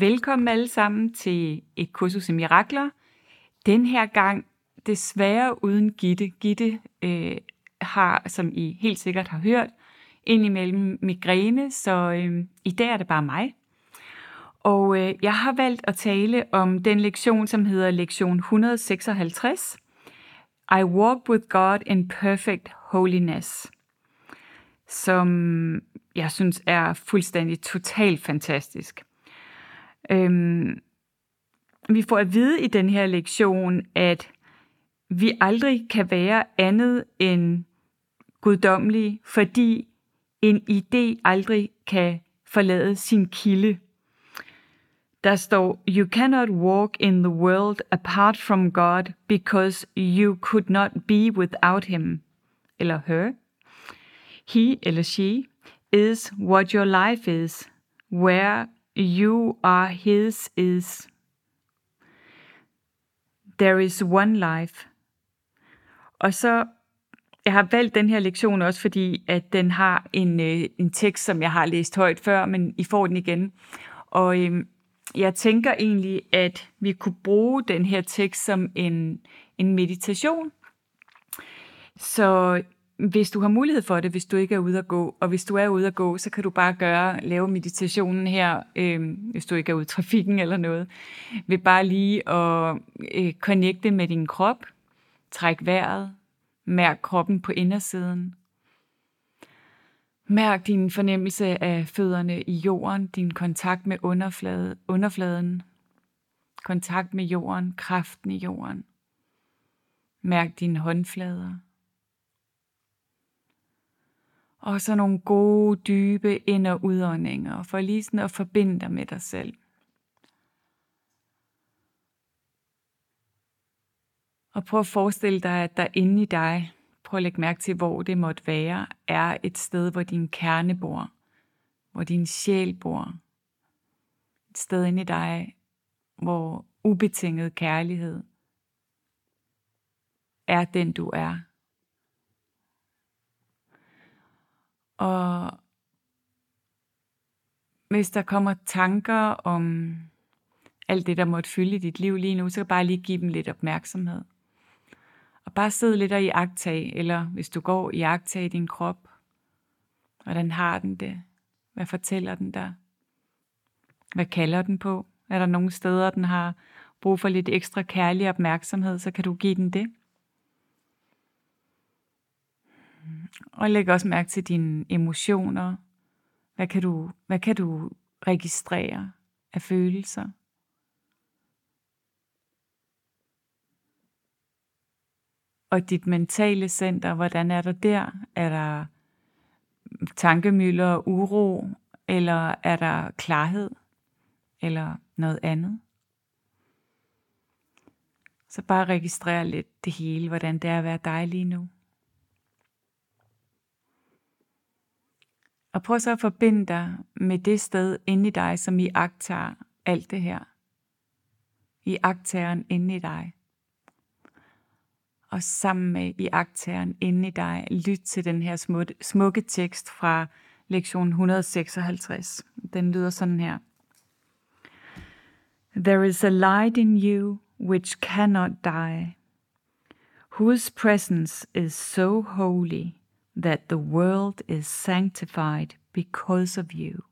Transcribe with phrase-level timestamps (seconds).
[0.00, 2.90] Velkommen alle sammen til et kursus i mirakler.
[3.66, 4.46] Den her gang
[4.86, 6.28] desværre uden Gitte.
[6.28, 7.36] Gitte øh,
[7.80, 9.68] har, som I helt sikkert har hørt,
[10.26, 13.54] indimellem migræne, så øh, i dag er det bare mig.
[14.60, 19.76] Og øh, jeg har valgt at tale om den lektion, som hedder lektion 156.
[20.80, 23.70] I walk with God in perfect holiness.
[24.88, 25.80] Som
[26.14, 29.02] jeg synes er fuldstændig totalt fantastisk.
[30.10, 30.82] Øhm,
[31.88, 34.30] vi får at vide i den her lektion, at
[35.08, 37.64] vi aldrig kan være andet end
[38.40, 39.88] guddommelige, fordi
[40.42, 43.78] en idé aldrig kan forlade sin kilde.
[45.24, 50.90] Der står, You cannot walk in the world apart from God, because you could not
[51.08, 52.20] be without him.
[52.78, 53.32] Eller her.
[54.48, 55.44] He eller she
[55.92, 57.70] is what your life is,
[58.12, 58.66] where
[59.00, 61.08] you are his is.
[63.58, 64.86] There is one life.
[66.18, 66.64] Og så,
[67.44, 71.24] jeg har valgt den her lektion også, fordi at den har en, øh, en tekst,
[71.24, 73.52] som jeg har læst højt før, men I får den igen.
[74.06, 74.64] Og øh,
[75.14, 79.20] jeg tænker egentlig, at vi kunne bruge den her tekst som en,
[79.58, 80.50] en meditation.
[81.96, 82.62] Så
[83.08, 85.44] hvis du har mulighed for det, hvis du ikke er ude at gå, og hvis
[85.44, 89.46] du er ude at gå, så kan du bare gøre, lave meditationen her, øh, hvis
[89.46, 90.88] du ikke er ude i trafikken eller noget,
[91.46, 92.76] ved bare lige at
[93.14, 94.64] øh, connecte med din krop,
[95.30, 96.14] træk vejret,
[96.64, 98.34] mærk kroppen på indersiden,
[100.26, 105.62] mærk din fornemmelse af fødderne i jorden, din kontakt med underflade, underfladen,
[106.64, 108.84] kontakt med jorden, kraften i jorden.
[110.22, 111.54] Mærk dine håndflader
[114.60, 119.06] og så nogle gode, dybe ind- og udåndinger, for lige sådan at forbinde dig med
[119.06, 119.54] dig selv.
[124.52, 126.72] Og prøv at forestille dig, at der inde i dig,
[127.04, 130.78] prøv at lægge mærke til, hvor det måtte være, er et sted, hvor din kerne
[130.78, 131.12] bor,
[131.92, 133.14] hvor din sjæl bor.
[134.50, 135.56] Et sted inde i dig,
[136.22, 138.22] hvor ubetinget kærlighed
[140.46, 141.38] er den, du er.
[145.00, 145.58] Og
[147.88, 149.94] hvis der kommer tanker om
[150.88, 153.28] alt det, der måtte fylde i dit liv lige nu, så bare lige give dem
[153.28, 154.22] lidt opmærksomhed.
[155.44, 159.08] Og bare sidde lidt og i agtag, eller hvis du går i agtag din krop,
[160.22, 161.22] hvordan har den det?
[161.72, 162.72] Hvad fortæller den der?
[164.14, 165.06] Hvad kalder den på?
[165.28, 166.54] Er der nogle steder, den har
[167.00, 169.92] brug for lidt ekstra kærlig opmærksomhed, så kan du give den det.
[173.52, 175.76] Og læg også mærke til dine emotioner.
[176.56, 177.90] Hvad kan du, hvad kan du
[178.26, 179.12] registrere
[179.52, 180.28] af følelser?
[185.70, 188.10] Og dit mentale center, hvordan er der der?
[188.34, 188.86] Er der
[190.16, 191.68] tankemøller og uro,
[192.08, 193.70] eller er der klarhed,
[194.60, 195.80] eller noget andet?
[198.48, 201.68] Så bare registrer lidt det hele, hvordan det er at være dig lige nu.
[205.72, 209.54] Og prøv så at forbinde dig med det sted inde i dig, som I agtager
[209.86, 210.38] alt det her.
[211.84, 213.32] I agtageren inde i dig.
[215.30, 219.90] Og sammen med i agtageren inde i dig, lyt til den her smukke, smukke tekst
[219.90, 220.26] fra
[220.68, 222.44] lektion 156.
[222.72, 223.58] Den lyder sådan her.
[225.76, 229.16] There is a light in you which cannot die,
[230.38, 232.84] whose presence is so holy–
[233.42, 237.04] that the world is sanctified because of you.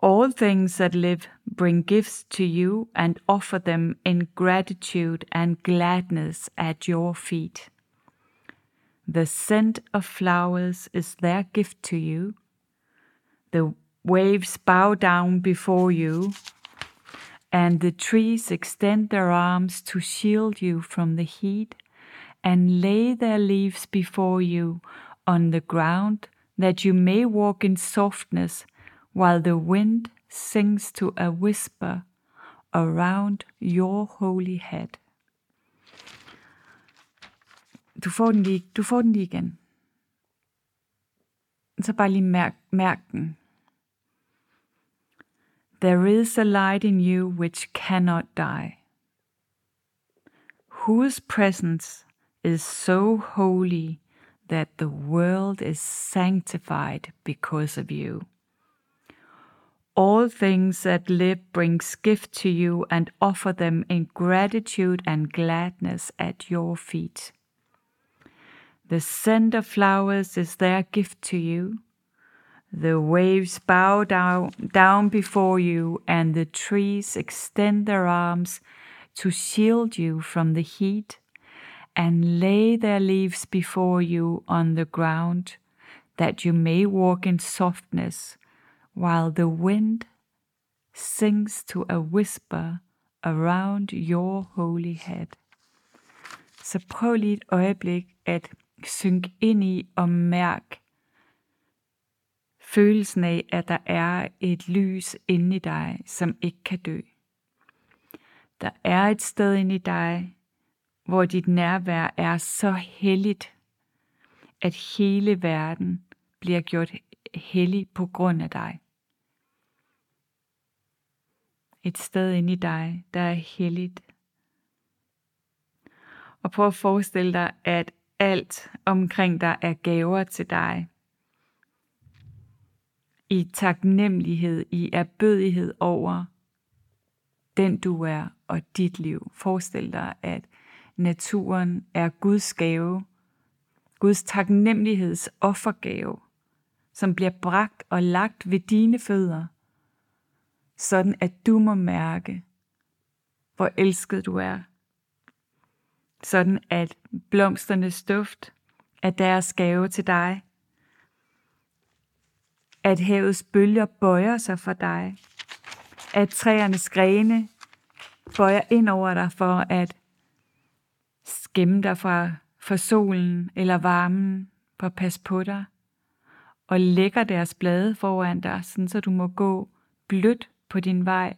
[0.00, 6.48] All things that live bring gifts to you and offer them in gratitude and gladness
[6.56, 7.68] at your feet.
[9.08, 12.34] The scent of flowers is their gift to you.
[13.50, 13.74] The
[14.04, 16.34] waves bow down before you,
[17.50, 21.74] and the trees extend their arms to shield you from the heat
[22.44, 24.80] and lay their leaves before you
[25.26, 28.66] on the ground that you may walk in softness
[29.12, 32.02] while the wind sings to a whisper
[32.74, 34.98] around your holy head.
[38.04, 39.58] Du får den lige, du får den lige igen.
[41.82, 43.36] Så bare lige mærk, mærk den.
[45.80, 48.78] There is a light in you which cannot die,
[50.68, 52.04] whose presence
[52.48, 54.00] is so holy
[54.48, 58.24] that the world is sanctified because of you.
[59.94, 66.10] All things that live brings gift to you and offer them in gratitude and gladness
[66.18, 67.32] at your feet.
[68.88, 71.80] The scent of flowers is their gift to you.
[72.72, 78.60] The waves bow down, down before you, and the trees extend their arms
[79.16, 81.18] to shield you from the heat
[81.98, 85.56] and lay their leaves before you on the ground,
[86.16, 88.38] that you may walk in softness,
[88.94, 90.06] while the wind
[90.94, 92.78] sings to a whisper
[93.24, 95.26] around your holy head.
[96.62, 98.48] Så prøv lige et øjeblik at
[98.84, 100.80] synke ind i og mærk
[102.60, 107.00] følelsen af, at der er et lys inde i dig, som ikke kan dø.
[108.60, 110.37] Der er et sted inde i dig,
[111.08, 113.54] hvor dit nærvær er så helligt,
[114.60, 116.04] at hele verden
[116.40, 116.92] bliver gjort
[117.34, 118.80] hellig på grund af dig.
[121.82, 124.00] Et sted inde i dig, der er helligt.
[126.42, 130.88] Og prøv at forestille dig, at alt omkring dig er gaver til dig.
[133.28, 136.24] I taknemmelighed, i erbødighed over
[137.56, 139.30] den du er og dit liv.
[139.34, 140.44] Forestil dig, at
[140.98, 143.04] naturen er Guds gave,
[143.98, 146.18] Guds taknemmeligheds offergave,
[146.92, 149.46] som bliver bragt og lagt ved dine fødder,
[150.76, 152.44] sådan at du må mærke,
[153.56, 154.58] hvor elsket du er.
[156.22, 156.96] Sådan at
[157.30, 158.52] blomsternes duft
[159.02, 160.42] er deres gave til dig.
[162.84, 165.16] At havets bølger bøjer sig for dig.
[166.14, 167.48] At træernes grene
[168.36, 169.96] bøjer ind over dig for at
[171.58, 174.50] gemme dig fra, fra solen eller varmen
[174.80, 175.64] for at passe på dig,
[176.66, 179.68] og lægger deres blade foran dig, sådan så du må gå
[180.08, 181.36] blødt på din vej,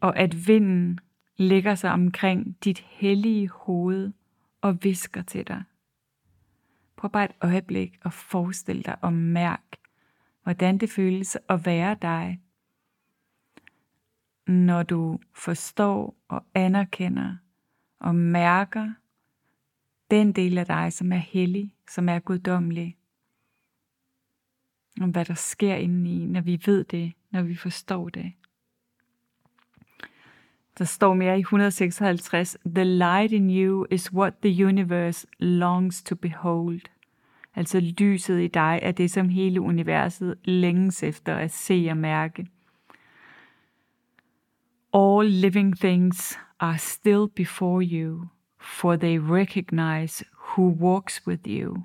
[0.00, 1.00] og at vinden
[1.36, 4.12] lægger sig omkring dit hellige hoved
[4.60, 5.62] og visker til dig.
[6.96, 9.76] Prøv bare et øjeblik at forestille dig og mærk,
[10.42, 12.40] hvordan det føles at være dig,
[14.46, 17.36] når du forstår og anerkender
[18.02, 18.92] og mærker
[20.10, 22.96] den del af dig, som er hellig, som er guddommelig.
[25.00, 28.32] Om hvad der sker indeni, når vi ved det, når vi forstår det.
[30.78, 36.14] Der står mere i 156, The light in you is what the universe longs to
[36.14, 36.80] behold.
[37.54, 42.46] Altså lyset i dig er det, som hele universet længes efter at se og mærke.
[44.94, 48.28] All living things are still before you,
[48.60, 51.84] for they recognize who walks with you.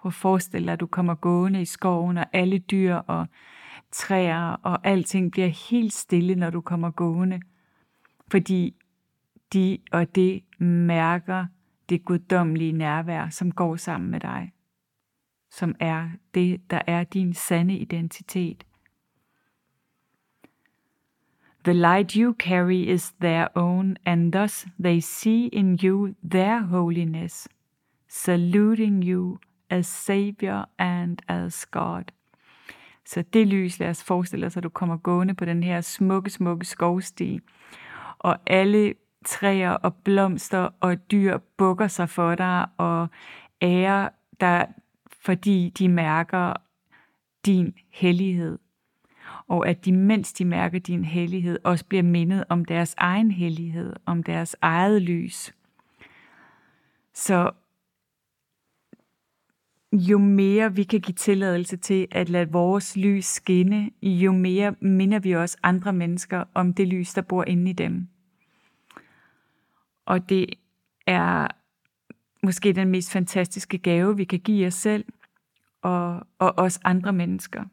[0.00, 3.26] Prøv at forestille dig, at du kommer gående i skoven, og alle dyr og
[3.92, 7.40] træer og alting bliver helt stille, når du kommer gående.
[8.30, 8.74] Fordi
[9.52, 11.46] de og det mærker
[11.88, 14.52] det guddommelige nærvær, som går sammen med dig.
[15.50, 18.64] Som er det, der er din sande identitet.
[21.64, 27.48] The light you carry is their own, and thus they see in you their holiness,
[28.08, 29.38] saluting you
[29.70, 32.04] as Savior and as God.
[33.04, 36.30] Så det lys, lad os forestille os, at du kommer gående på den her smukke,
[36.30, 37.40] smukke skovsti,
[38.18, 43.08] og alle træer og blomster og dyr bukker sig for dig og
[43.62, 44.08] ærer
[44.40, 44.68] dig,
[45.24, 46.54] fordi de mærker
[47.46, 48.58] din hellighed
[49.50, 53.92] og at de, mens de mærker din hellighed, også bliver mindet om deres egen hellighed,
[54.06, 55.54] om deres eget lys.
[57.14, 57.50] Så
[59.92, 65.18] jo mere vi kan give tilladelse til at lade vores lys skinne, jo mere minder
[65.18, 68.08] vi også andre mennesker om det lys, der bor inde i dem.
[70.06, 70.46] Og det
[71.06, 71.48] er
[72.42, 75.04] måske den mest fantastiske gave, vi kan give os selv
[75.82, 77.64] og, og os andre mennesker.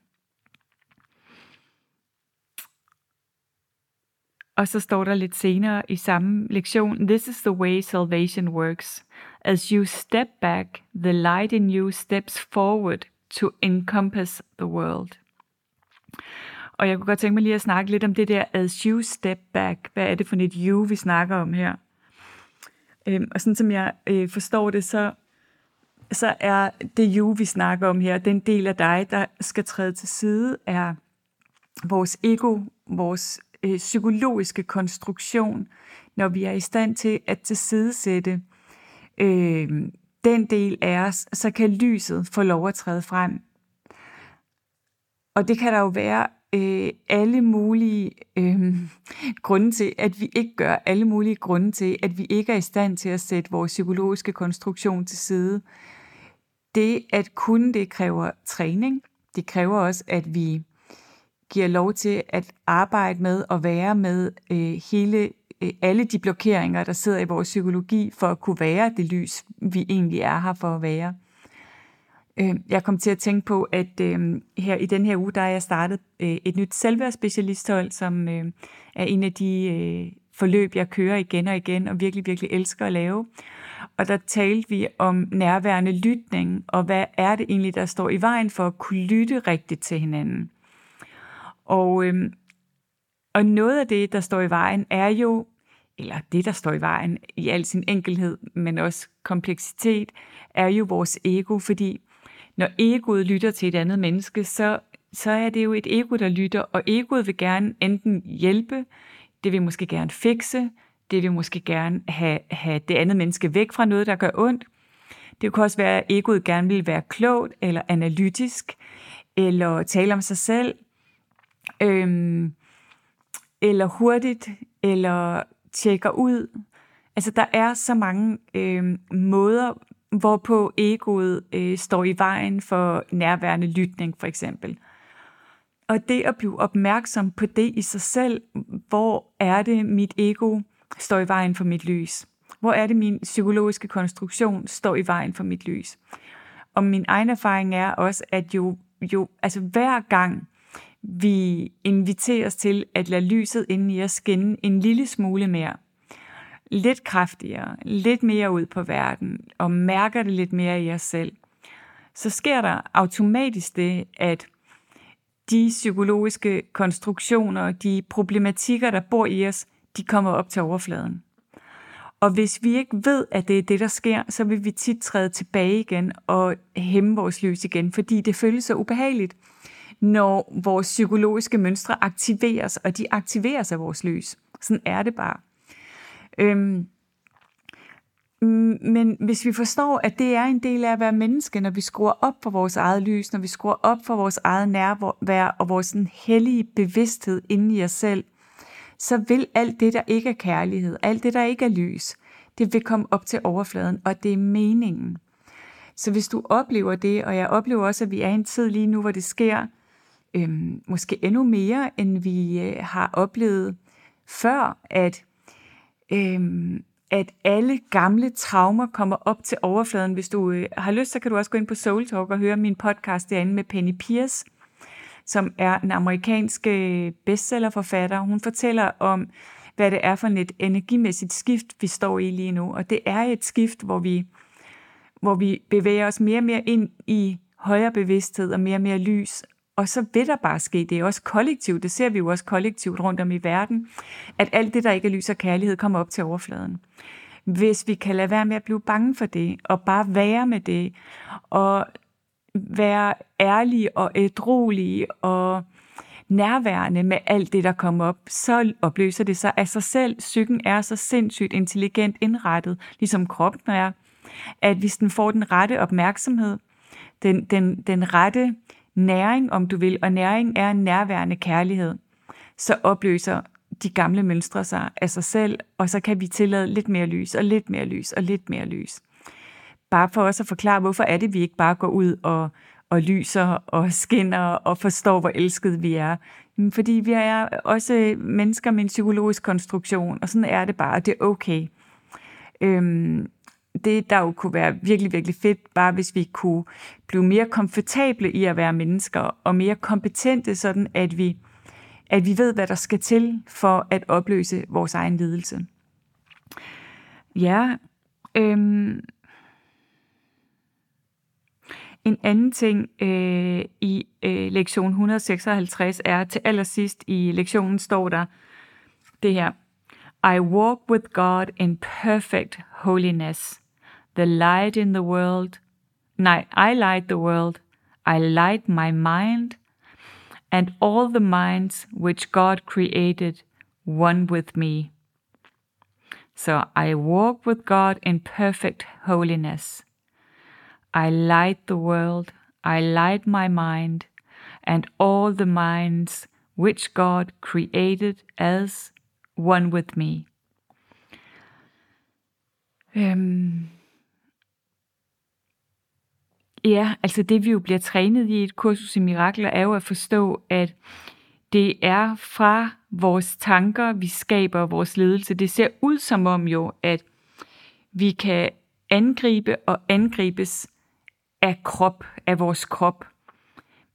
[4.57, 9.05] Og så står der lidt senere i samme lektion, This is the way salvation works.
[9.41, 15.09] As you step back, the light in you steps forward to encompass the world.
[16.73, 19.01] Og jeg kunne godt tænke mig lige at snakke lidt om det der, as you
[19.01, 19.89] step back.
[19.93, 21.75] Hvad er det for et you, vi snakker om her?
[23.07, 25.13] Øhm, og sådan som jeg øh, forstår det, så,
[26.11, 29.93] så er det you, vi snakker om her, den del af dig, der skal træde
[29.93, 30.95] til side, er
[31.83, 35.67] vores ego, vores øh, psykologiske konstruktion,
[36.15, 38.41] når vi er i stand til at tilsidesætte
[39.17, 39.69] øh,
[40.23, 43.41] den del af os, så kan lyset få lov at træde frem.
[45.35, 48.75] Og det kan der jo være øh, alle mulige øh,
[49.41, 52.61] grunde til, at vi ikke gør, alle mulige grunde til, at vi ikke er i
[52.61, 55.61] stand til at sætte vores psykologiske konstruktion til side.
[56.75, 59.01] Det at kunne det kræver træning.
[59.35, 60.63] Det kræver også, at vi
[61.49, 65.29] giver lov til at arbejde med og være med øh, hele
[65.61, 69.43] øh, alle de blokeringer, der sidder i vores psykologi, for at kunne være det lys,
[69.57, 71.13] vi egentlig er her for at være.
[72.39, 75.41] Øh, jeg kom til at tænke på, at øh, her i den her uge, der
[75.41, 78.45] er jeg startet øh, et nyt selvværdsspecialisthold, som øh,
[78.95, 82.85] er en af de øh, forløb, jeg kører igen og igen, og virkelig, virkelig elsker
[82.85, 83.25] at lave.
[83.97, 88.21] Og der talte vi om nærværende lytning, og hvad er det egentlig, der står i
[88.21, 90.49] vejen for at kunne lytte rigtigt til hinanden.
[91.67, 92.33] Og, øhm,
[93.33, 95.47] og noget af det, der står i vejen, er jo,
[95.97, 100.11] eller det, der står i vejen i al sin enkelhed, men også kompleksitet,
[100.49, 102.01] er jo vores ego, fordi
[102.57, 104.79] når egoet lytter til et andet menneske, så,
[105.13, 108.85] så er det jo et ego, der lytter, og egoet vil gerne enten hjælpe,
[109.43, 110.69] det vil måske gerne fikse,
[111.11, 114.65] det vil måske gerne have, have det andet menneske væk fra noget, der gør ondt.
[115.41, 118.73] Det kan også være, at egoet gerne vil være klogt eller analytisk,
[119.37, 120.75] eller tale om sig selv,
[121.81, 122.53] øhm,
[123.61, 124.49] eller hurtigt,
[124.83, 126.61] eller tjekker ud.
[127.15, 129.73] Altså, der er så mange øhm, måder,
[130.11, 134.77] hvorpå egoet øh, står i vejen for nærværende lytning, for eksempel.
[135.87, 138.41] Og det at blive opmærksom på det i sig selv,
[138.89, 140.59] hvor er det, mit ego
[140.97, 142.27] står i vejen for mit lys?
[142.59, 145.97] Hvor er det, min psykologiske konstruktion står i vejen for mit lys?
[146.75, 150.47] Og min egen erfaring er også, at jo, jo altså hver gang
[151.07, 155.73] vi inviteres til at lade lyset inde i os skinne en lille smule mere,
[156.71, 161.31] lidt kraftigere, lidt mere ud på verden, og mærker det lidt mere i os selv,
[162.15, 164.47] så sker der automatisk det, at
[165.49, 171.23] de psykologiske konstruktioner, de problematikker, der bor i os, de kommer op til overfladen.
[172.19, 175.01] Og hvis vi ikke ved, at det er det, der sker, så vil vi tit
[175.01, 179.35] træde tilbage igen og hæmme vores lys igen, fordi det føles så ubehageligt,
[179.99, 184.35] når vores psykologiske mønstre aktiveres, og de aktiveres af vores lys.
[184.61, 185.37] Sådan er det bare.
[186.37, 186.87] Øhm,
[188.81, 191.81] men hvis vi forstår, at det er en del af at være menneske, når vi
[191.81, 195.69] skruer op for vores eget lys, når vi skruer op for vores eget nærvær og
[195.69, 198.23] vores sådan hellige bevidsthed inde i os selv,
[198.99, 202.15] så vil alt det, der ikke er kærlighed, alt det, der ikke er lys,
[202.57, 205.17] det vil komme op til overfladen, og det er meningen.
[205.95, 208.69] Så hvis du oplever det, og jeg oplever også, at vi er i en tid
[208.69, 209.67] lige nu, hvor det sker,
[210.43, 213.77] øhm, måske endnu mere, end vi øh, har oplevet
[214.25, 215.23] før, at
[216.13, 220.13] øhm, at alle gamle traumer kommer op til overfladen.
[220.13, 222.37] Hvis du øh, har lyst, så kan du også gå ind på Soul Talk og
[222.37, 224.45] høre min podcast derinde med Penny Pierce,
[225.25, 228.19] som er en amerikansk øh, bestsellerforfatter.
[228.19, 229.29] Hun fortæller om,
[229.75, 232.73] hvad det er for et energimæssigt skift, vi står i lige nu.
[232.75, 234.25] Og det er et skift, hvor vi,
[235.21, 238.97] hvor vi bevæger os mere og mere ind i højere bevidsthed og mere og mere
[238.97, 239.43] lys.
[239.77, 242.45] Og så vil der bare ske, det er også kollektivt, det ser vi jo også
[242.45, 243.87] kollektivt rundt om i verden,
[244.37, 246.77] at alt det, der ikke er lys og kærlighed, kommer op til overfladen.
[247.43, 250.59] Hvis vi kan lade være med at blive bange for det, og bare være med
[250.59, 250.93] det,
[251.49, 251.85] og
[252.53, 255.63] være ærlige og ædrolige og
[256.29, 260.15] nærværende med alt det, der kommer op, så opløser det sig af sig selv.
[260.17, 263.91] Psyken er så sindssygt intelligent indrettet, ligesom kroppen er,
[264.61, 266.57] at hvis den får den rette opmærksomhed,
[267.23, 268.55] den, den, den rette
[268.97, 271.95] næring, om du vil, og næring er en nærværende kærlighed,
[272.57, 273.41] så opløser
[273.83, 277.35] de gamle mønstre sig af sig selv, og så kan vi tillade lidt mere lys,
[277.35, 278.99] og lidt mere lys, og lidt mere lys.
[279.89, 282.49] bare for også at forklare, hvorfor er det, vi ikke bare går ud og,
[282.89, 286.15] og lyser og skinner og forstår, hvor elsket vi er.
[286.71, 291.13] Fordi vi er også mennesker med en psykologisk konstruktion, og sådan er det bare, det
[291.19, 291.67] er okay.
[292.61, 293.27] Øhm,
[293.77, 296.63] det, der jo kunne være virkelig, virkelig fedt, bare hvis vi kunne
[297.07, 301.37] blive mere komfortable i at være mennesker, og mere kompetente, sådan at vi,
[302.09, 305.65] at vi ved, hvad der skal til for at opløse vores egen lidelse.
[307.35, 307.75] Ja,
[308.35, 309.01] øhm,
[312.07, 318.25] en anden ting øh, i øh, lektion 156 er, til allersidst i lektionen står der
[319.23, 319.51] det her.
[320.35, 323.61] I walk with God in perfect holiness.
[324.17, 325.59] The light in the world.
[326.17, 327.59] Nej, I light the world.
[328.03, 329.57] I light my mind
[330.51, 333.43] and all the minds which God created
[333.85, 334.91] one with me.
[336.35, 339.83] So I walk with God in perfect holiness.
[340.93, 342.31] I light the world,
[342.63, 344.05] I light my mind,
[344.63, 348.91] and all the minds which God created as
[349.35, 350.25] one with me.
[352.95, 353.76] Øhm.
[356.67, 359.83] Ja, altså det vi jo bliver trænet i et kursus i mirakler, er jo at
[359.83, 360.75] forstå, at
[361.53, 365.33] det er fra vores tanker, vi skaber vores ledelse.
[365.33, 367.03] Det ser ud som om jo, at
[367.91, 368.49] vi kan
[368.89, 370.67] angribe og angribes
[371.41, 373.05] af krop, af vores krop.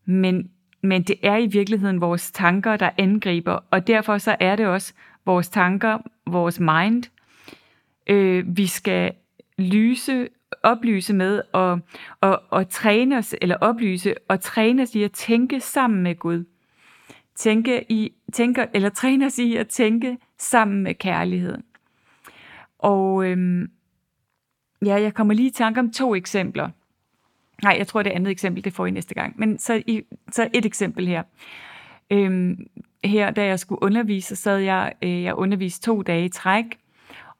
[0.05, 0.51] Men,
[0.83, 4.93] men det er i virkeligheden vores tanker, der angriber, og derfor så er det også
[5.25, 7.05] vores tanker, vores mind,
[8.07, 9.13] øh, vi skal
[9.59, 10.29] lyse,
[10.63, 11.81] oplyse med og,
[12.21, 16.45] og, og træne os, eller oplyse og træne os i at tænke sammen med Gud.
[17.35, 21.65] Tænke i, tænker, eller træne os i at tænke sammen med kærligheden.
[22.79, 23.71] Og øhm,
[24.85, 26.71] ja, jeg kommer lige i tanke om to eksempler.
[27.63, 29.35] Nej, jeg tror, det andet eksempel, det får I næste gang.
[29.39, 31.23] Men så, i, så et eksempel her.
[32.11, 32.67] Øhm,
[33.05, 36.65] her, da jeg skulle undervise, så jeg, øh, jeg underviste to dage i træk,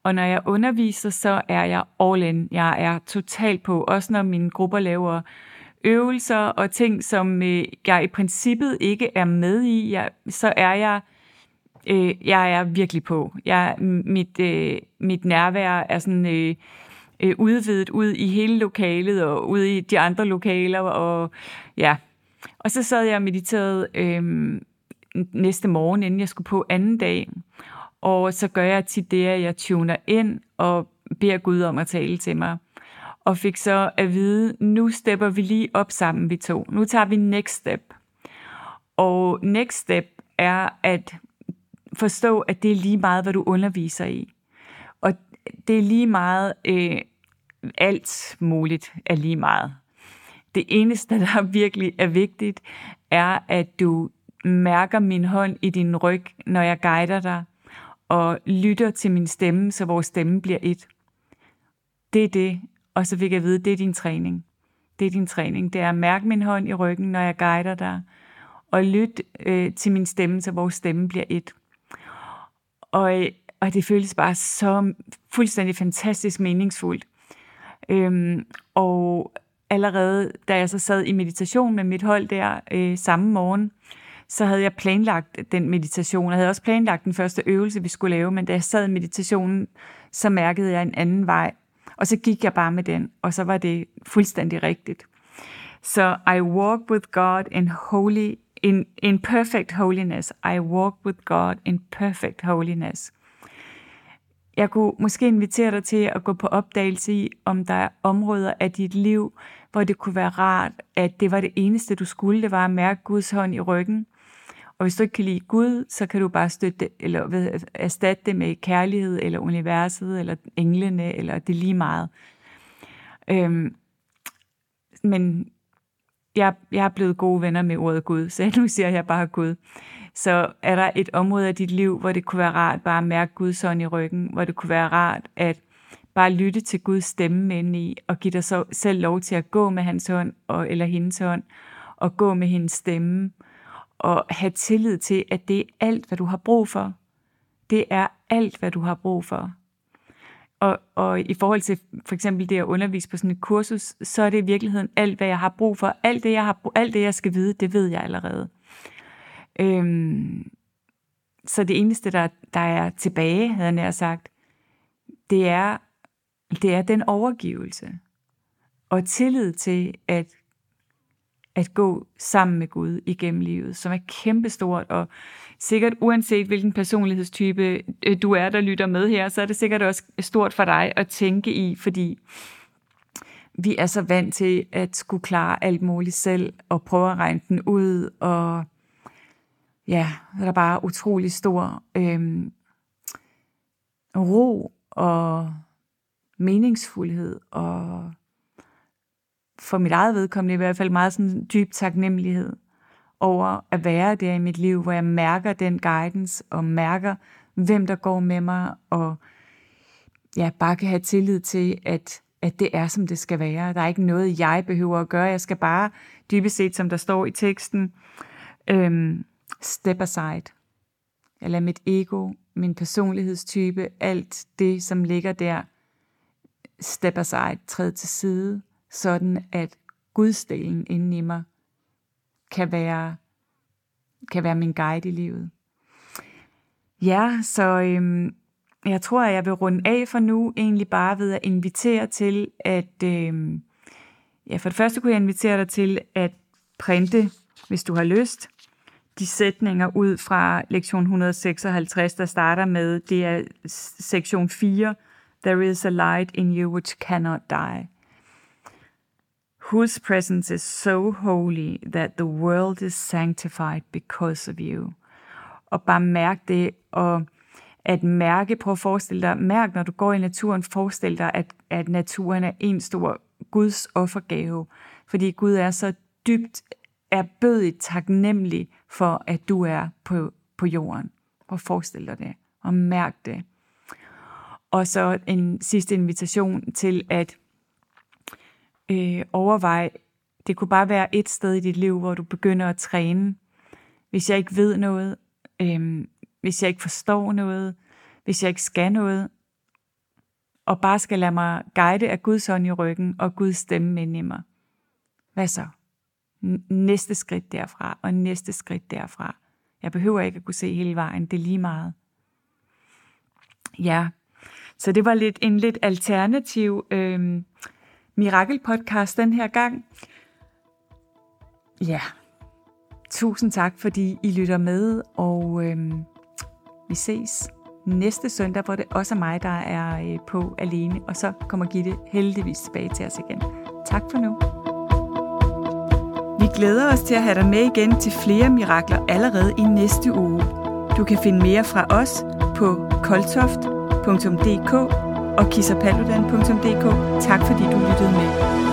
[0.03, 2.47] og når jeg underviser, så er jeg all in.
[2.51, 5.21] Jeg er totalt på, også når mine grupper laver
[5.83, 10.73] øvelser og ting, som øh, jeg i princippet ikke er med i, jeg, så er
[10.73, 11.01] jeg
[11.87, 13.33] øh, jeg er virkelig på.
[13.45, 16.55] Jeg, mit, øh, mit nærvær er sådan øh,
[17.19, 20.79] øh, udvidet ud i hele lokalet og ud i de andre lokaler.
[20.79, 21.31] Og,
[21.77, 21.95] ja.
[22.59, 24.23] og så sad jeg og mediterede øh,
[25.31, 27.29] næste morgen, inden jeg skulle på anden dag.
[28.03, 30.87] Og så gør jeg tit det, at jeg tuner ind og
[31.19, 32.57] beder Gud om at tale til mig.
[33.19, 36.65] Og fik så at vide, nu stepper vi lige op sammen, vi to.
[36.69, 37.93] Nu tager vi next step.
[38.97, 40.05] Og next step
[40.37, 41.15] er at
[41.93, 44.33] forstå, at det er lige meget, hvad du underviser i.
[45.01, 45.13] Og
[45.67, 47.01] det er lige meget, øh,
[47.77, 49.75] alt muligt er lige meget.
[50.55, 52.61] Det eneste, der virkelig er vigtigt,
[53.11, 54.09] er, at du
[54.45, 57.43] mærker min hånd i din ryg, når jeg guider dig,
[58.13, 60.87] og lytter til min stemme, så vores stemme bliver et.
[62.13, 62.61] Det er det,
[62.93, 64.45] og så fik jeg at vide, det er din træning.
[64.99, 65.73] Det er din træning.
[65.73, 68.01] Det er at mærke min hånd i ryggen, når jeg guider dig,
[68.71, 71.53] og lyt øh, til min stemme, så vores stemme bliver et.
[72.81, 74.93] Og, øh, og det føles bare så
[75.33, 77.07] fuldstændig fantastisk meningsfuldt.
[77.89, 79.31] Øhm, og
[79.69, 83.71] allerede da jeg så sad i meditation med mit hold der øh, samme morgen,
[84.27, 86.29] så havde jeg planlagt den meditation.
[86.29, 88.91] Jeg havde også planlagt den første øvelse, vi skulle lave, men da jeg sad i
[88.91, 89.67] meditationen,
[90.11, 91.53] så mærkede jeg en anden vej.
[91.97, 95.03] Og så gik jeg bare med den, og så var det fuldstændig rigtigt.
[95.81, 100.33] Så I walk with God in holy in, in perfect holiness.
[100.45, 103.13] I walk with God in perfect holiness.
[104.57, 108.53] Jeg kunne måske invitere dig til at gå på opdagelse i, om der er områder
[108.59, 109.33] af dit liv,
[109.73, 112.71] hvor det kunne være rart, at det var det eneste, du skulle, det var at
[112.71, 114.05] mærke Guds hånd i ryggen.
[114.77, 118.23] Og hvis du ikke kan lide Gud, så kan du bare støtte eller ved, erstatte
[118.25, 122.09] det med kærlighed, eller universet, eller englene, eller det lige meget.
[123.27, 123.75] Øhm,
[125.03, 125.49] men
[126.35, 129.55] jeg, jeg er blevet gode venner med ordet Gud, så nu siger jeg bare Gud.
[130.15, 133.03] Så er der et område af dit liv, hvor det kunne være rart bare at
[133.03, 135.59] mærke Guds hånd i ryggen, hvor det kunne være rart at
[136.13, 139.51] bare lytte til Guds stemme ind i, og give dig så selv lov til at
[139.51, 141.43] gå med hans hånd, og, eller hendes hånd,
[141.97, 143.31] og gå med hendes stemme,
[143.97, 146.93] og have tillid til, at det er alt, hvad du har brug for.
[147.69, 149.51] Det er alt, hvad du har brug for.
[150.59, 154.21] Og, og i forhold til for eksempel det at undervise på sådan et kursus, så
[154.21, 155.95] er det i virkeligheden alt, hvad jeg har brug for.
[156.03, 158.49] Alt det, jeg, har, alt det, jeg skal vide, det ved jeg allerede.
[159.59, 160.51] Øhm,
[161.45, 164.29] så det eneste, der, der er tilbage, havde jeg sagt,
[165.29, 165.77] det er,
[166.61, 167.99] det er den overgivelse.
[168.89, 170.27] og tillid til at,
[171.55, 175.07] at gå sammen med Gud igennem livet, som er kæmpestort, og
[175.59, 179.81] sikkert uanset hvilken personlighedstype øh, du er, der lytter med her, så er det sikkert
[179.81, 182.19] også stort for dig at tænke i, fordi
[183.59, 187.41] vi er så vant til at skulle klare alt muligt selv, og prøve at regne
[187.49, 188.65] den ud, og
[189.87, 190.07] ja,
[190.39, 192.51] der er bare utrolig stor øhm,
[194.15, 195.53] ro og
[196.37, 198.11] meningsfuldhed, og
[199.59, 202.55] for mit eget vedkommende i hvert fald meget sådan dyb taknemmelighed
[203.19, 207.15] over at være der i mit liv, hvor jeg mærker den guidance, og mærker,
[207.53, 209.15] hvem der går med mig, og
[210.37, 213.73] ja, bare kan have tillid til, at, at det er, som det skal være.
[213.73, 215.23] Der er ikke noget, jeg behøver at gøre.
[215.23, 215.89] Jeg skal bare,
[216.31, 217.93] dybest set, som der står i teksten,
[218.69, 219.25] øhm,
[219.61, 220.43] step aside.
[221.41, 225.61] Jeg lader mit ego, min personlighedstype, alt det, som ligger der,
[226.79, 229.77] step aside, træde til side, sådan at
[230.13, 231.43] gudsdelen inden i mig
[232.51, 233.15] kan være,
[234.31, 235.49] kan være min guide i livet.
[237.01, 238.35] Ja, så øhm,
[238.85, 242.51] jeg tror, at jeg vil runde af for nu, egentlig bare ved at invitere til,
[242.59, 243.63] at øhm,
[244.49, 246.31] ja, for det første kunne jeg invitere dig til at
[246.79, 247.31] printe,
[247.67, 248.49] hvis du har lyst,
[249.19, 253.43] de sætninger ud fra lektion 156, der starter med, det er
[253.99, 254.95] sektion 4,
[255.43, 257.89] There is a light in you which cannot die
[259.71, 264.93] whose presence is so holy that the world is sanctified because of you.
[265.65, 267.25] Og bare mærk det, og
[267.85, 271.53] at mærke, prøv at forestille dig, mærk når du går i naturen, forestil dig, at,
[271.69, 274.65] at naturen er en stor Guds offergave,
[275.07, 275.93] fordi Gud er så
[276.27, 276.63] dybt
[277.11, 281.11] erbødigt taknemmelig for, at du er på, på jorden.
[281.47, 283.43] Prøv at forestille dig det, og mærk det.
[284.73, 287.37] Og så en sidste invitation til at
[288.91, 289.89] øh, overvej,
[290.47, 293.35] det kunne bare være et sted i dit liv, hvor du begynder at træne.
[294.09, 295.17] Hvis jeg ikke ved noget,
[295.61, 296.05] øh,
[296.41, 297.75] hvis jeg ikke forstår noget,
[298.23, 299.29] hvis jeg ikke skal noget,
[300.65, 304.17] og bare skal lade mig guide af Guds ånd i ryggen og Guds stemme ind
[304.17, 304.41] i mig.
[305.33, 305.67] Hvad så?
[306.69, 309.35] Næste skridt derfra, og næste skridt derfra.
[309.81, 311.93] Jeg behøver ikke at kunne se hele vejen, det er lige meget.
[313.79, 314.09] Ja,
[314.77, 317.41] så det var lidt en lidt alternativ øh,
[318.15, 319.85] mirakelpodcast den her gang.
[321.87, 322.01] Ja,
[323.09, 325.77] tusind tak, fordi I lytter med, og øh,
[326.89, 327.49] vi ses
[327.85, 331.65] næste søndag, hvor det også er mig, der er øh, på alene, og så kommer
[331.65, 333.41] Gitte heldigvis tilbage til os igen.
[333.85, 334.37] Tak for nu.
[336.39, 340.13] Vi glæder os til at have dig med igen til flere mirakler allerede i næste
[340.13, 340.43] uge.
[340.97, 343.72] Du kan finde mere fra os på koltoft.dk
[345.37, 346.85] og kissapaludan.dk.
[347.21, 348.72] Tak fordi du lyttede med.